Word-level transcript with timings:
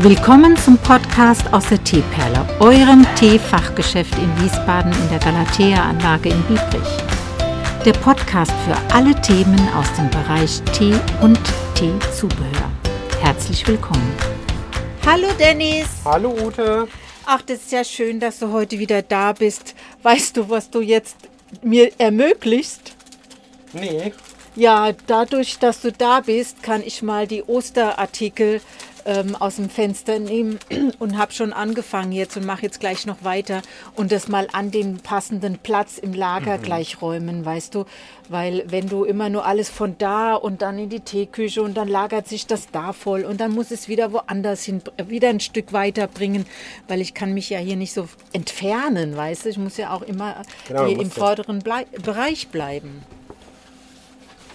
Willkommen 0.00 0.54
zum 0.58 0.76
Podcast 0.76 1.50
aus 1.54 1.70
der 1.70 1.82
Teeperle, 1.82 2.46
eurem 2.60 3.06
Teefachgeschäft 3.14 4.12
in 4.18 4.42
Wiesbaden 4.42 4.92
in 4.92 5.08
der 5.08 5.18
Galatea-Anlage 5.20 6.28
in 6.28 6.42
Biebrich. 6.42 7.82
Der 7.82 7.94
Podcast 7.94 8.52
für 8.66 8.76
alle 8.94 9.18
Themen 9.22 9.58
aus 9.74 9.90
dem 9.94 10.10
Bereich 10.10 10.60
Tee 10.74 10.92
und 11.22 11.40
Teezubehör. 11.74 12.70
Herzlich 13.22 13.66
willkommen. 13.66 14.14
Hallo 15.06 15.28
Dennis. 15.38 15.86
Hallo 16.04 16.36
Ute. 16.44 16.88
Ach, 17.24 17.40
das 17.40 17.60
ist 17.60 17.72
ja 17.72 17.82
schön, 17.82 18.20
dass 18.20 18.38
du 18.38 18.52
heute 18.52 18.78
wieder 18.78 19.00
da 19.00 19.32
bist. 19.32 19.74
Weißt 20.02 20.36
du, 20.36 20.50
was 20.50 20.68
du 20.68 20.82
jetzt 20.82 21.16
mir 21.62 21.90
ermöglicht? 21.96 22.94
Nee. 23.72 24.12
Ja, 24.56 24.92
dadurch, 25.06 25.58
dass 25.58 25.80
du 25.80 25.90
da 25.90 26.20
bist, 26.20 26.62
kann 26.62 26.82
ich 26.82 27.02
mal 27.02 27.26
die 27.26 27.42
Osterartikel 27.42 28.60
ähm, 29.06 29.36
aus 29.36 29.56
dem 29.56 29.70
Fenster 29.70 30.18
nehmen 30.18 30.58
und 30.98 31.16
habe 31.16 31.32
schon 31.32 31.52
angefangen 31.52 32.12
jetzt 32.12 32.36
und 32.36 32.44
mache 32.44 32.62
jetzt 32.62 32.80
gleich 32.80 33.06
noch 33.06 33.24
weiter 33.24 33.62
und 33.94 34.12
das 34.12 34.28
mal 34.28 34.48
an 34.52 34.70
den 34.70 34.98
passenden 34.98 35.58
Platz 35.58 35.98
im 35.98 36.12
Lager 36.12 36.58
mhm. 36.58 36.62
gleich 36.62 37.00
räumen, 37.00 37.44
weißt 37.44 37.74
du? 37.74 37.84
Weil 38.28 38.64
wenn 38.66 38.88
du 38.88 39.04
immer 39.04 39.28
nur 39.28 39.46
alles 39.46 39.70
von 39.70 39.96
da 39.98 40.34
und 40.34 40.60
dann 40.62 40.78
in 40.78 40.88
die 40.88 41.00
Teeküche 41.00 41.62
und 41.62 41.76
dann 41.76 41.88
lagert 41.88 42.26
sich 42.26 42.46
das 42.46 42.70
da 42.70 42.92
voll 42.92 43.24
und 43.24 43.40
dann 43.40 43.52
muss 43.52 43.70
es 43.70 43.88
wieder 43.88 44.12
woanders 44.12 44.64
hin, 44.64 44.82
wieder 45.06 45.28
ein 45.28 45.40
Stück 45.40 45.72
weiter 45.72 46.08
bringen, 46.08 46.44
weil 46.88 47.00
ich 47.00 47.14
kann 47.14 47.32
mich 47.32 47.48
ja 47.50 47.58
hier 47.58 47.76
nicht 47.76 47.92
so 47.92 48.08
entfernen, 48.32 49.16
weißt 49.16 49.44
du? 49.44 49.48
Ich 49.50 49.58
muss 49.58 49.76
ja 49.76 49.92
auch 49.92 50.02
immer 50.02 50.42
genau, 50.66 50.86
hier 50.86 51.00
im 51.00 51.10
vorderen 51.10 51.60
Blei 51.60 51.86
Bereich 52.02 52.48
bleiben. 52.48 53.02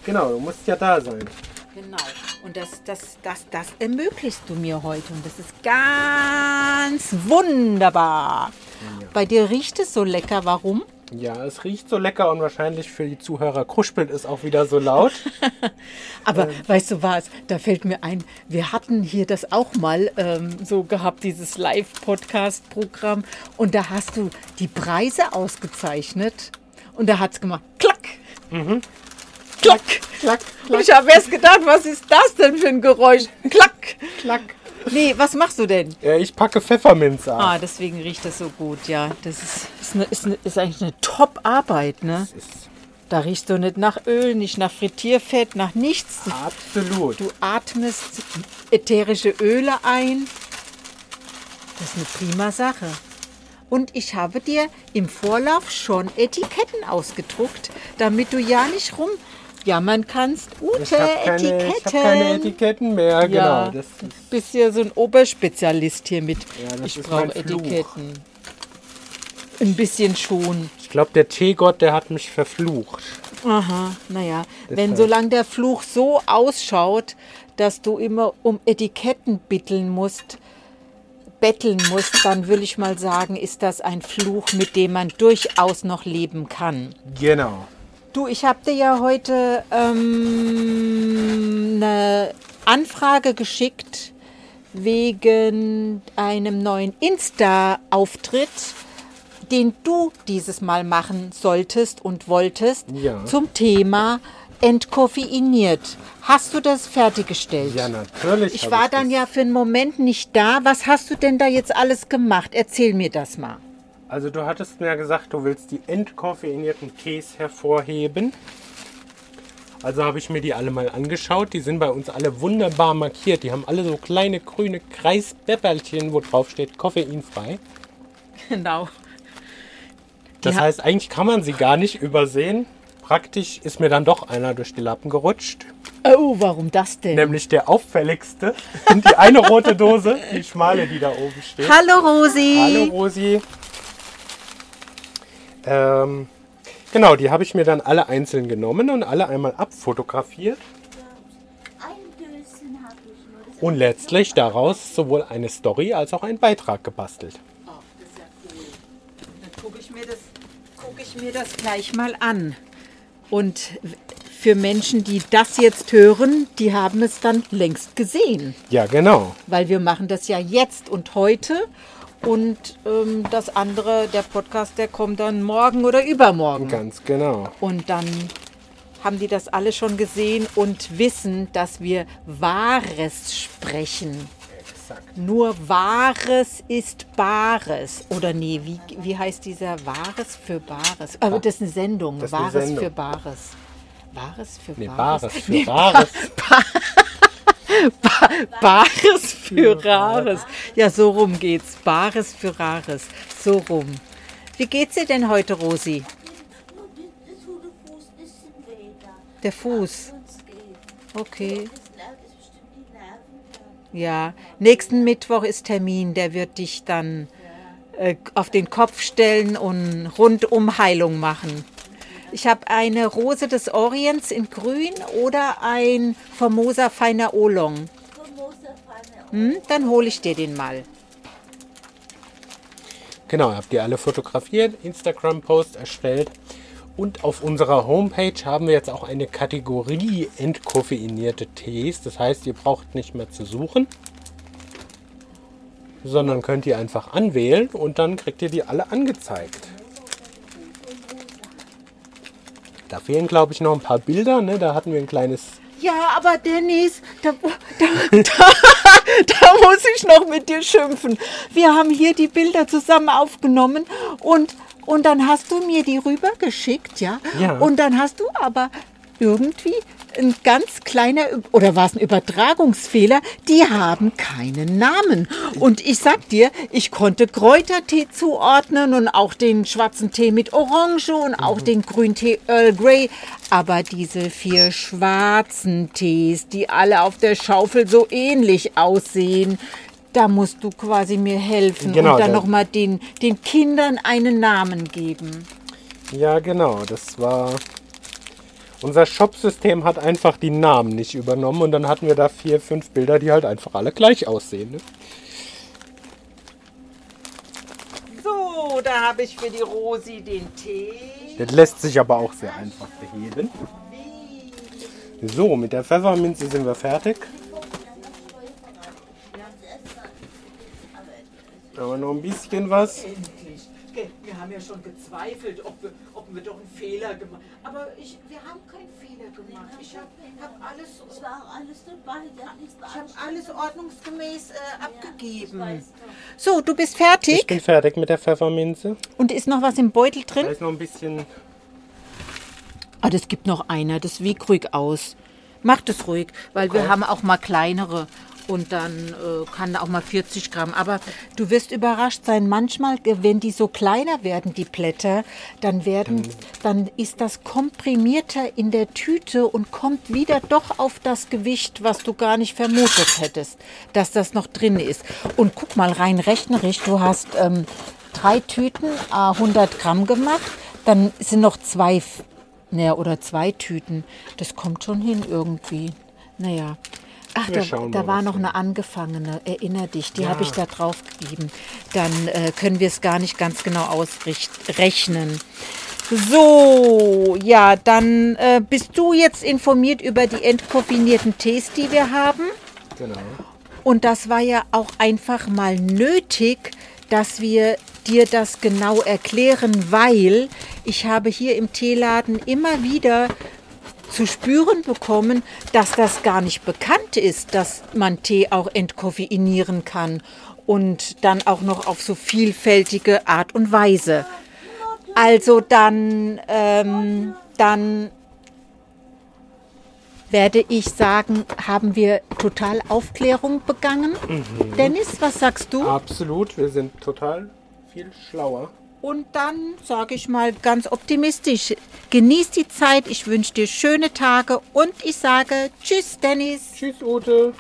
Genau, 0.06 0.32
du 0.32 0.40
musst 0.40 0.68
ja 0.68 0.76
da 0.76 1.00
sein. 1.00 1.24
Genau. 1.74 1.98
Und 2.44 2.58
das, 2.58 2.84
das, 2.84 3.18
das, 3.24 3.46
das 3.50 3.68
ermöglichst 3.80 4.42
du 4.48 4.56
mir 4.56 4.84
heute. 4.84 5.14
Und 5.14 5.26
das 5.26 5.40
ist 5.40 5.64
ganz 5.64 7.16
wunderbar. 7.28 8.52
Ja. 8.82 9.08
Bei 9.14 9.26
dir 9.26 9.50
riecht 9.50 9.80
es 9.80 9.94
so 9.94 10.04
lecker. 10.04 10.44
Warum? 10.44 10.84
Ja, 11.14 11.46
es 11.46 11.66
riecht 11.66 11.90
so 11.90 11.98
lecker 11.98 12.32
und 12.32 12.40
wahrscheinlich 12.40 12.90
für 12.90 13.06
die 13.06 13.20
Zuhörer 13.20 13.66
kruspelt 13.66 14.10
es 14.10 14.26
auch 14.26 14.44
wieder 14.44 14.66
so 14.66 14.80
laut. 14.80 15.12
Aber 16.24 16.50
ähm. 16.50 16.56
weißt 16.68 16.92
du 16.92 17.04
was, 17.04 17.30
da 17.48 17.60
fällt 17.60 17.84
mir 17.84 18.02
ein, 18.02 18.24
wir 18.48 18.72
hatten 18.72 19.04
hier 19.04 19.26
das 19.26 19.52
auch 19.52 19.74
mal 19.76 20.10
ähm, 20.16 20.56
so 20.64 20.84
gehabt, 20.84 21.24
dieses 21.24 21.58
Live-Podcast-Programm. 21.58 23.24
Und 23.58 23.76
da 23.76 23.90
hast 23.90 24.16
du 24.16 24.30
die 24.60 24.68
Preise 24.68 25.34
ausgezeichnet. 25.34 26.52
Und 26.94 27.08
da 27.08 27.20
hat 27.20 27.34
es 27.34 27.42
gemacht, 27.42 27.64
klack. 27.78 28.08
Mhm. 28.50 28.82
Klack, 29.62 29.82
klack, 30.20 30.40
klack. 30.66 30.82
Ich 30.82 30.92
habe 30.92 31.12
erst 31.12 31.30
gedacht, 31.30 31.62
was 31.64 31.86
ist 31.86 32.06
das 32.10 32.36
denn 32.36 32.58
für 32.58 32.68
ein 32.68 32.82
Geräusch? 32.82 33.26
Klack, 33.50 33.96
klack. 34.20 34.42
Nee, 34.90 35.14
was 35.16 35.34
machst 35.36 35.60
du 35.60 35.68
denn? 35.68 35.96
Ja, 36.02 36.16
ich 36.18 36.36
packe 36.36 36.60
Pfefferminz 36.60 37.28
an. 37.28 37.40
Ah, 37.40 37.60
deswegen 37.60 38.02
riecht 38.02 38.26
das 38.26 38.40
so 38.40 38.50
gut, 38.50 38.88
ja. 38.88 39.12
Das 39.24 39.38
ist, 39.38 39.68
ist, 39.80 39.96
eine, 39.96 40.04
ist, 40.06 40.26
eine, 40.26 40.38
ist 40.44 40.58
eigentlich 40.58 40.82
eine 40.82 41.00
Top-Arbeit, 41.02 42.04
ne? 42.04 42.28
Da 43.10 43.20
riechst 43.20 43.50
du 43.50 43.60
nicht 43.60 43.78
nach 43.78 44.08
Öl, 44.08 44.36
nicht 44.36 44.58
nach 44.58 44.72
Frittierfett, 44.72 45.56
nach 45.56 45.76
nichts. 45.76 46.22
Absolut. 46.46 47.20
Du 47.20 47.30
atmest 47.42 48.24
ätherische 48.72 49.36
Öle 49.42 49.74
ein. 49.84 50.28
Das 51.78 51.90
ist 51.90 51.96
eine 51.98 52.32
prima 52.32 52.52
Sache. 52.52 52.88
Und 53.70 53.96
ich 53.96 54.16
habe 54.16 54.40
dir 54.40 54.68
im 54.94 55.08
Vorlauf 55.08 55.70
schon 55.72 56.10
Etiketten 56.18 56.84
ausgedruckt, 56.88 57.70
damit 57.98 58.34
du 58.34 58.40
ja 58.40 58.66
nicht 58.68 58.98
rum 58.98 59.10
jammern 59.66 60.06
kannst. 60.08 60.50
Ute, 60.62 60.84
ich 60.84 60.94
habe 60.94 61.10
keine, 61.24 61.54
Etiketten. 61.54 61.74
Ich 61.86 61.92
keine 61.92 62.34
Etiketten 62.34 62.96
mehr, 62.96 63.10
ja, 63.10 63.28
genau. 63.28 63.72
Du 63.72 63.84
bist 64.30 64.54
ja 64.54 64.72
so 64.72 64.82
ein 64.82 64.92
Oberspezialist 64.94 66.08
hier 66.08 66.22
mit. 66.22 66.40
Ja, 66.40 66.86
ich 66.86 67.02
brauche 67.02 67.36
Etiketten. 67.36 68.14
Ein 69.60 69.76
bisschen 69.76 70.16
schon. 70.16 70.70
Ich 70.80 70.90
glaube, 70.90 71.12
der 71.14 71.28
Teegott, 71.28 71.82
der 71.82 71.94
hat 71.94 72.10
mich 72.10 72.32
verflucht. 72.32 73.04
Aha, 73.46 73.96
naja. 74.10 74.44
Wenn 74.70 74.96
solange 74.96 75.30
der 75.30 75.46
Fluch 75.46 75.84
so 75.84 76.22
ausschaut, 76.26 77.16
dass 77.58 77.82
du 77.82 77.98
immer 77.98 78.34
um 78.44 78.60
Etiketten 78.66 79.40
bitteln 79.40 79.90
musst, 79.90 80.40
betteln 81.40 81.82
musst, 81.90 82.24
dann 82.24 82.48
will 82.48 82.64
ich 82.64 82.78
mal 82.78 82.98
sagen, 82.98 83.36
ist 83.36 83.62
das 83.64 83.82
ein 83.82 84.02
Fluch, 84.02 84.54
mit 84.54 84.76
dem 84.76 84.94
man 84.94 85.10
durchaus 85.18 85.84
noch 85.84 86.06
leben 86.06 86.50
kann. 86.50 86.96
Genau. 87.20 87.68
Du, 88.14 88.28
ich 88.28 88.44
habe 88.44 88.60
dir 88.66 88.74
ja 88.74 89.00
heute 89.00 89.64
ähm, 89.72 91.02
eine 91.78 92.34
Anfrage 92.66 93.34
geschickt 93.34 94.12
wegen 94.74 96.02
einem 96.18 96.62
neuen 96.62 96.94
Insta-Auftritt, 97.00 98.50
den 99.50 99.74
du 99.84 100.12
dieses 100.28 100.60
Mal 100.60 100.84
machen 100.84 101.32
solltest 101.34 102.04
und 102.04 102.28
wolltest 102.28 102.88
ja. 102.92 103.24
zum 103.26 103.54
Thema 103.54 104.20
entkoffeiniert. 104.60 105.98
Hast 106.22 106.54
du 106.54 106.60
das 106.60 106.88
fertiggestellt? 106.88 107.76
Ja, 107.76 107.88
natürlich. 107.88 108.56
Ich 108.56 108.70
war 108.70 108.86
ich 108.86 108.90
dann 108.92 109.10
ja 109.10 109.26
für 109.26 109.40
einen 109.42 109.54
Moment 109.54 110.00
nicht 110.00 110.36
da. 110.36 110.60
Was 110.64 110.86
hast 110.86 111.10
du 111.10 111.16
denn 111.16 111.38
da 111.38 111.48
jetzt 111.48 111.74
alles 111.76 112.10
gemacht? 112.10 112.52
Erzähl 112.54 112.94
mir 112.94 113.10
das 113.10 113.38
mal. 113.38 113.58
Also 114.12 114.30
du 114.30 114.46
hattest 114.46 114.82
mir 114.82 114.88
ja 114.88 114.96
gesagt, 114.96 115.32
du 115.32 115.46
willst 115.46 115.72
die 115.72 115.80
entkoffeinierten 115.88 116.98
Tees 116.98 117.40
hervorheben. 117.40 118.34
Also 119.84 120.04
habe 120.04 120.18
ich 120.18 120.30
mir 120.30 120.42
die 120.42 120.54
alle 120.54 120.70
mal 120.70 120.90
angeschaut. 120.90 121.54
Die 121.54 121.62
sind 121.62 121.80
bei 121.80 121.90
uns 121.90 122.10
alle 122.10 122.42
wunderbar 122.42 122.94
markiert. 122.94 123.44
Die 123.44 123.54
haben 123.54 123.64
alle 123.66 123.86
so 123.86 123.96
kleine 123.96 124.42
grüne 124.42 124.82
Kreisbäpperlchen, 124.82 126.12
wo 126.12 126.20
drauf 126.20 126.50
steht 126.50 126.78
koffeinfrei. 126.78 127.58
Genau. 128.50 128.90
Das 130.42 130.60
heißt, 130.60 130.84
eigentlich 130.84 131.08
kann 131.08 131.26
man 131.26 131.42
sie 131.42 131.54
gar 131.54 131.78
nicht 131.78 132.02
übersehen. 132.02 132.66
Praktisch 133.02 133.62
ist 133.64 133.80
mir 133.80 133.88
dann 133.88 134.04
doch 134.04 134.28
einer 134.28 134.54
durch 134.54 134.74
die 134.74 134.82
Lappen 134.82 135.10
gerutscht. 135.10 135.66
Oh, 136.04 136.36
warum 136.38 136.70
das 136.70 137.00
denn? 137.00 137.16
Nämlich 137.16 137.48
der 137.48 137.70
auffälligste. 137.70 138.56
Die 138.94 139.16
eine 139.16 139.40
rote 139.40 139.76
Dose, 139.76 140.18
die 140.34 140.44
schmale, 140.44 140.88
die 140.88 141.00
da 141.00 141.12
oben 141.12 141.42
steht. 141.42 141.70
Hallo 141.70 142.00
Rosi. 142.00 142.58
Hallo 142.60 142.84
Rosi. 142.86 143.42
Ähm, 145.66 146.28
genau, 146.92 147.16
die 147.16 147.30
habe 147.30 147.44
ich 147.44 147.54
mir 147.54 147.64
dann 147.64 147.82
alle 147.82 148.10
einzeln 148.10 148.48
genommen 148.48 148.90
und 148.90 149.04
alle 149.04 149.28
einmal 149.28 149.54
abfotografiert. 149.58 150.58
Und 153.60 153.76
letztlich 153.76 154.34
daraus 154.34 154.96
sowohl 154.96 155.22
eine 155.22 155.48
Story 155.48 155.94
als 155.94 156.14
auch 156.14 156.24
einen 156.24 156.40
Beitrag 156.40 156.84
gebastelt. 156.84 157.40
Oh, 157.68 157.72
das 158.00 158.10
ist 158.10 158.18
ja 158.18 158.24
cool. 158.44 158.66
Dann 159.42 159.64
gucke 159.64 159.80
ich, 159.80 159.92
mir 159.92 160.06
das, 160.06 160.18
guck 160.78 161.00
ich 161.00 161.22
mir 161.22 161.32
das 161.32 161.58
gleich 161.58 161.96
mal 161.96 162.16
an. 162.20 162.56
Und 163.30 163.80
für 164.42 164.56
Menschen, 164.56 165.04
die 165.04 165.22
das 165.30 165.58
jetzt 165.58 165.92
hören, 165.92 166.48
die 166.58 166.74
haben 166.74 167.04
es 167.04 167.20
dann 167.20 167.44
längst 167.52 167.96
gesehen. 167.96 168.56
Ja, 168.72 168.88
genau. 168.88 169.36
Weil 169.46 169.70
wir 169.70 169.80
machen 169.80 170.08
das 170.08 170.28
ja 170.28 170.40
jetzt 170.40 170.90
und 170.90 171.14
heute. 171.14 171.68
Und 172.26 172.78
ähm, 172.86 173.24
das 173.32 173.56
andere, 173.56 174.08
der 174.14 174.22
Podcast, 174.22 174.78
der 174.78 174.88
kommt 174.88 175.20
dann 175.20 175.42
morgen 175.42 175.86
oder 175.86 176.06
übermorgen. 176.06 176.68
Ganz 176.68 177.04
genau. 177.04 177.50
Und 177.60 177.90
dann 177.90 178.06
haben 179.04 179.20
die 179.20 179.28
das 179.28 179.48
alle 179.48 179.72
schon 179.72 179.98
gesehen 179.98 180.46
und 180.56 180.98
wissen, 180.98 181.48
dass 181.54 181.82
wir 181.82 182.06
Wahres 182.26 183.36
sprechen. 183.36 184.30
Exakt. 184.60 185.18
Nur 185.18 185.56
Wahres 185.68 186.64
ist 186.68 187.08
Bares. 187.16 188.06
Oder 188.10 188.34
nee, 188.34 188.62
wie, 188.64 188.80
wie 189.02 189.18
heißt 189.18 189.46
dieser 189.46 189.84
Wahres 189.86 190.36
für 190.36 190.60
Bares? 190.60 191.18
Aber 191.20 191.40
das 191.40 191.56
ist 191.56 191.62
eine 191.62 191.72
Sendung. 191.72 192.20
Das 192.20 192.32
Wahres 192.32 192.56
eine 192.56 192.66
Sendung. 192.66 192.84
für 192.86 192.92
Bares. 192.92 193.50
Wahres 194.14 194.60
für 194.64 194.74
nee, 194.78 194.88
Bares. 194.88 195.22
Bares 195.22 195.44
für 195.44 195.52
nee, 195.52 195.64
Bares. 195.66 196.10
Ba 196.36 196.64
ba 198.02 198.30
Bares 198.60 199.34
für 199.34 199.84
Rares. 199.84 200.42
Ja, 200.76 200.90
so 200.90 201.12
rum 201.12 201.40
geht's. 201.40 201.78
Bares 201.84 202.34
für 202.34 202.58
Rares. 202.60 203.08
So 203.44 203.58
rum. 203.70 203.88
Wie 204.58 204.68
geht's 204.68 204.96
dir 204.96 205.06
denn 205.06 205.30
heute, 205.30 205.54
Rosi? 205.54 206.04
Der 209.44 209.52
Fuß. 209.52 210.14
Okay. 211.14 211.70
Ja, 213.94 214.34
nächsten 214.60 215.04
Mittwoch 215.04 215.44
ist 215.44 215.66
Termin. 215.66 216.14
Der 216.14 216.34
wird 216.34 216.58
dich 216.58 216.84
dann 216.84 217.28
äh, 217.98 218.16
auf 218.36 218.50
den 218.50 218.70
Kopf 218.70 219.02
stellen 219.02 219.58
und 219.58 220.08
rundum 220.18 220.78
Heilung 220.78 221.20
machen. 221.20 221.66
Ich 222.32 222.48
habe 222.48 222.68
eine 222.68 223.08
Rose 223.08 223.48
des 223.48 223.74
Orients 223.74 224.32
in 224.32 224.50
Grün 224.50 224.94
oder 225.22 225.58
ein 225.62 226.16
Formosa 226.34 226.90
feiner 226.90 227.34
Oolong. 227.34 227.90
Hm, 229.32 229.58
dann 229.68 229.90
hole 229.90 230.08
ich 230.08 230.22
dir 230.22 230.36
den 230.36 230.56
mal. 230.56 230.84
Genau, 233.28 233.54
habt 233.54 233.72
ihr 233.74 233.84
alle 233.84 233.98
fotografiert, 233.98 234.76
Instagram-Post 234.84 235.76
erstellt. 235.76 236.30
Und 236.98 237.24
auf 237.24 237.42
unserer 237.42 237.88
Homepage 237.88 238.34
haben 238.46 238.68
wir 238.68 238.74
jetzt 238.74 238.90
auch 238.90 239.04
eine 239.08 239.26
Kategorie 239.28 240.30
entkoffeinierte 240.38 241.48
Tees. 241.48 242.02
Das 242.02 242.20
heißt, 242.20 242.46
ihr 242.46 242.54
braucht 242.54 242.94
nicht 242.96 243.16
mehr 243.16 243.30
zu 243.30 243.46
suchen. 243.46 243.88
sondern 246.04 246.42
könnt 246.42 246.66
ihr 246.66 246.78
einfach 246.78 247.14
anwählen 247.14 247.68
und 247.68 248.00
dann 248.00 248.16
kriegt 248.16 248.42
ihr 248.42 248.50
die 248.50 248.64
alle 248.64 248.92
angezeigt. 248.92 249.68
Da 252.92 253.00
fehlen, 253.00 253.28
glaube 253.28 253.54
ich, 253.54 253.62
noch 253.62 253.72
ein 253.72 253.80
paar 253.80 254.00
Bilder. 254.00 254.42
Ne? 254.42 254.60
Da 254.60 254.76
hatten 254.76 254.92
wir 254.92 255.00
ein 255.00 255.08
kleines 255.08 255.44
Ja, 255.80 255.94
aber 256.18 256.38
Dennis, 256.38 257.02
da, 257.22 257.32
da, 257.80 257.86
da, 258.18 258.22
da 258.22 259.54
muss 259.64 259.80
ich 259.96 260.06
noch 260.06 260.28
mit 260.28 260.50
dir 260.50 260.62
schimpfen. 260.62 261.18
Wir 261.54 261.74
haben 261.74 261.90
hier 261.90 262.14
die 262.14 262.28
Bilder 262.28 262.68
zusammen 262.68 263.08
aufgenommen 263.08 263.86
und, 264.20 264.56
und 264.86 265.06
dann 265.06 265.26
hast 265.26 265.50
du 265.52 265.66
mir 265.66 265.84
die 265.84 266.00
rübergeschickt, 266.00 267.00
ja? 267.00 267.22
Ja. 267.40 267.54
Und 267.60 267.78
dann 267.78 267.98
hast 267.98 268.20
du 268.20 268.26
aber 268.34 268.70
irgendwie 269.20 269.76
ein 270.18 270.36
ganz 270.44 270.82
kleiner, 270.84 271.24
oder 271.52 271.76
war 271.76 271.86
es 271.88 271.96
ein 271.96 272.00
Übertragungsfehler, 272.00 273.22
die 273.48 273.64
haben 273.64 274.12
keinen 274.18 274.78
Namen. 274.78 275.28
Und 275.60 275.86
ich 275.86 276.00
sag 276.00 276.28
dir, 276.30 276.52
ich 276.72 276.92
konnte 276.92 277.28
Kräutertee 277.28 278.08
zuordnen 278.12 278.94
und 278.94 279.08
auch 279.08 279.34
den 279.34 279.66
schwarzen 279.66 280.12
Tee 280.12 280.32
mit 280.32 280.54
Orange 280.54 281.10
und 281.14 281.36
auch 281.36 281.62
den 281.62 281.82
Grüntee 281.82 282.40
Earl 282.48 282.74
Grey. 282.74 283.10
Aber 283.50 283.84
diese 283.84 284.30
vier 284.30 284.72
schwarzen 284.72 285.92
Tees, 285.94 286.48
die 286.48 286.70
alle 286.70 287.02
auf 287.02 287.18
der 287.18 287.36
Schaufel 287.36 287.88
so 287.88 288.08
ähnlich 288.10 288.78
aussehen, 288.78 289.58
da 290.14 290.28
musst 290.28 290.58
du 290.62 290.70
quasi 290.72 291.18
mir 291.18 291.40
helfen 291.40 291.94
Genau, 291.94 292.14
und 292.14 292.20
dann 292.20 292.32
da- 292.32 292.38
nochmal 292.38 292.66
den, 292.66 293.00
den 293.22 293.42
Kindern 293.42 293.98
einen 294.04 294.40
Namen 294.40 294.84
geben. 294.86 295.46
Ja, 296.12 296.40
genau. 296.40 296.82
Das 296.86 297.18
war. 297.18 297.52
Unser 298.84 299.06
Shop-System 299.06 299.84
hat 299.84 300.00
einfach 300.00 300.38
die 300.38 300.50
Namen 300.50 300.90
nicht 300.90 301.14
übernommen 301.14 301.62
und 301.62 301.72
dann 301.72 301.88
hatten 301.88 302.08
wir 302.08 302.16
da 302.16 302.30
vier, 302.30 302.60
fünf 302.60 302.90
Bilder, 302.90 303.20
die 303.20 303.32
halt 303.32 303.46
einfach 303.46 303.76
alle 303.76 303.92
gleich 303.92 304.28
aussehen. 304.28 304.72
Ne? 304.72 304.78
So, 308.24 308.82
da 308.84 309.10
habe 309.10 309.22
ich 309.22 309.38
für 309.38 309.52
die 309.52 309.62
Rosi 309.62 310.22
den 310.22 310.54
Tee. 310.56 310.94
Das 311.38 311.52
lässt 311.52 311.82
sich 311.82 312.00
aber 312.00 312.18
auch 312.18 312.34
sehr 312.34 312.56
einfach 312.56 312.88
beheben. 313.00 313.50
So, 315.22 315.56
mit 315.56 315.72
der 315.74 315.84
Pfefferminze 315.84 316.48
sind 316.50 316.66
wir 316.66 316.74
fertig. 316.74 317.18
Aber 321.78 321.98
noch 321.98 322.12
ein 322.12 322.22
bisschen 322.22 322.70
was. 322.70 323.04
Endlich. 323.04 323.62
Wir 324.24 324.40
haben 324.40 324.52
ja 324.52 324.60
schon 324.60 324.82
gezweifelt, 324.84 325.66
ob 325.66 325.82
wir, 325.84 325.92
ob 326.32 326.36
wir 326.36 326.44
doch 326.44 326.56
einen 326.60 326.70
Fehler 326.76 327.14
gemacht. 327.16 327.42
Aber 327.64 327.88
ich, 327.98 328.18
wir 328.30 328.38
haben 328.38 328.60
keinen 328.68 328.90
Fehler 329.00 329.30
gemacht. 329.32 329.72
Ich 329.80 329.96
habe 329.96 330.08
hab 330.42 330.72
alles, 330.72 330.90
Es 331.10 331.22
war 331.22 331.44
auch 331.44 331.56
alles 331.56 331.84
dabei, 331.86 332.20
ich 332.64 332.96
hab 332.96 333.28
alles 333.28 333.50
ordnungsgemäß 333.50 334.52
äh, 334.52 334.84
abgegeben. 334.84 335.84
So, 336.38 336.62
du 336.62 336.76
bist 336.76 336.94
Ich 336.94 336.98
fertig 336.98 337.48
bin 337.48 337.60
fertig 337.60 337.98
mit 337.98 338.10
der 338.10 338.18
Pfefferminze. 338.18 338.96
und 339.18 339.32
ist 339.32 339.48
noch 339.48 339.62
was 339.62 339.78
im 339.78 339.92
Beutel 339.92 340.24
Da 340.26 340.34
drin? 340.34 340.46
ist 340.48 340.62
noch 340.62 340.70
ein 340.70 340.78
bisschen. 340.78 341.26
Ah, 343.02 343.10
das 343.10 343.28
gibt 343.28 343.48
noch 343.48 343.68
einer. 343.68 344.00
Das 344.00 344.22
wiegt 344.24 344.48
ruhig 344.48 344.74
aus. 344.74 345.16
Mach 345.64 345.82
das 345.82 346.08
ruhig, 346.08 346.28
weil 346.54 346.72
wir 346.74 346.88
haben 346.88 347.04
auch 347.04 347.24
mal 347.24 347.38
kleinere. 347.38 348.08
Und 348.48 348.72
dann 348.72 349.10
äh, 349.10 349.46
kann 349.52 349.76
auch 349.76 349.88
mal 349.88 350.02
40 350.02 350.52
Gramm. 350.52 350.74
Aber 350.74 351.00
du 351.36 351.50
wirst 351.50 351.72
überrascht 351.72 352.26
sein, 352.26 352.48
manchmal, 352.48 352.96
äh, 353.06 353.18
wenn 353.22 353.40
die 353.40 353.52
so 353.52 353.68
kleiner 353.68 354.24
werden, 354.24 354.54
die 354.54 354.66
Blätter, 354.66 355.24
dann 355.62 355.86
werden, 355.86 356.28
dann 356.64 356.90
ist 356.98 357.22
das 357.22 357.44
komprimierter 357.44 358.58
in 358.58 358.72
der 358.72 358.94
Tüte 358.94 359.48
und 359.48 359.72
kommt 359.72 360.14
wieder 360.14 360.42
doch 360.50 360.80
auf 360.80 361.00
das 361.00 361.30
Gewicht, 361.30 361.84
was 361.84 362.00
du 362.00 362.14
gar 362.14 362.38
nicht 362.38 362.56
vermutet 362.56 363.20
hättest, 363.20 363.58
dass 363.94 364.12
das 364.12 364.34
noch 364.34 364.48
drin 364.48 364.78
ist. 364.80 365.04
Und 365.38 365.56
guck 365.56 365.76
mal 365.76 365.92
rein 365.92 366.20
rechnerisch, 366.20 366.80
du 366.80 367.00
hast 367.00 367.28
ähm, 367.38 367.66
drei 368.14 368.40
Tüten, 368.40 368.88
äh, 369.12 369.16
100 369.16 369.80
Gramm 369.80 370.06
gemacht, 370.06 370.42
dann 370.86 371.12
sind 371.20 371.42
noch 371.42 371.58
zwei 371.58 372.02
naja, 372.72 372.94
oder 372.94 373.20
zwei 373.20 373.52
Tüten. 373.52 374.04
Das 374.38 374.56
kommt 374.56 374.84
schon 374.84 375.02
hin 375.02 375.24
irgendwie. 375.30 375.92
Naja. 376.38 376.78
Ach, 377.34 377.50
da, 377.50 377.62
da 377.90 378.08
war 378.08 378.22
noch 378.22 378.34
wir- 378.34 378.40
eine 378.40 378.56
angefangene. 378.56 379.42
Erinner 379.46 379.88
dich, 379.88 380.12
die 380.14 380.24
Ja. 380.24 380.30
habe 380.30 380.44
ich 380.44 380.52
da 380.52 380.66
drauf 380.66 380.98
gegeben. 381.20 381.50
Dann 381.94 382.28
äh, 382.28 382.52
können 382.56 382.80
wir 382.80 382.88
es 382.88 383.02
gar 383.02 383.20
nicht 383.20 383.38
ganz 383.38 383.64
genau 383.64 383.86
ausrechnen. 383.86 385.40
So, 386.30 387.38
ja, 387.44 387.76
dann 387.78 388.36
äh, 388.36 388.62
bist 388.68 388.90
du 388.98 389.14
jetzt 389.14 389.44
informiert 389.44 390.02
über 390.02 390.28
die 390.28 390.44
entkoffinierten 390.44 391.38
Tees, 391.38 391.72
die 391.72 391.90
wir 391.92 392.12
haben. 392.12 392.44
Genau. 392.98 393.16
Und 393.84 394.04
das 394.04 394.28
war 394.28 394.40
ja 394.42 394.64
auch 394.72 394.88
einfach 394.98 395.48
mal 395.48 395.76
nötig, 395.78 396.72
dass 397.10 397.40
wir 397.42 397.78
dir 398.08 398.26
das 398.26 398.60
genau 398.62 399.02
erklären, 399.02 399.72
weil 399.92 400.50
ich 400.84 401.06
habe 401.06 401.30
hier 401.30 401.56
im 401.56 401.72
Teeladen 401.72 402.40
immer 402.46 402.84
wieder 402.84 403.28
zu 404.12 404.28
spüren 404.28 404.82
bekommen, 404.84 405.44
dass 405.74 405.94
das 405.94 406.24
gar 406.24 406.42
nicht 406.42 406.66
bekannt 406.66 407.18
ist, 407.18 407.56
dass 407.56 407.84
man 407.94 408.22
Tee 408.22 408.48
auch 408.52 408.68
entkoffeinieren 408.74 409.86
kann 409.86 410.22
und 410.66 411.24
dann 411.24 411.42
auch 411.46 411.62
noch 411.62 411.88
auf 411.88 412.02
so 412.02 412.16
vielfältige 412.16 413.28
Art 413.28 413.56
und 413.56 413.72
Weise. 413.72 414.26
Also 415.16 415.60
dann, 415.60 416.40
ähm, 416.48 417.34
dann 417.58 418.12
werde 420.30 420.64
ich 420.70 420.86
sagen, 420.86 421.46
haben 421.68 421.96
wir 421.96 422.22
total 422.38 422.80
Aufklärung 422.88 423.62
begangen. 423.66 424.16
Dennis, 424.78 425.20
was 425.20 425.40
sagst 425.40 425.74
du? 425.74 425.84
Absolut, 425.84 426.58
wir 426.58 426.70
sind 426.70 427.00
total 427.02 427.50
viel 427.94 428.10
schlauer. 428.30 428.70
Und 429.02 429.26
dann 429.34 429.76
sage 429.84 430.14
ich 430.14 430.28
mal 430.28 430.54
ganz 430.54 430.92
optimistisch, 430.92 431.74
genieß 432.12 432.52
die 432.52 432.68
Zeit, 432.68 433.08
ich 433.08 433.26
wünsche 433.26 433.54
dir 433.54 433.68
schöne 433.68 434.14
Tage 434.14 434.62
und 434.74 434.94
ich 435.04 435.16
sage 435.16 435.72
Tschüss, 435.84 436.20
Dennis. 436.20 436.74
Tschüss, 436.76 437.02
Ute. 437.02 437.54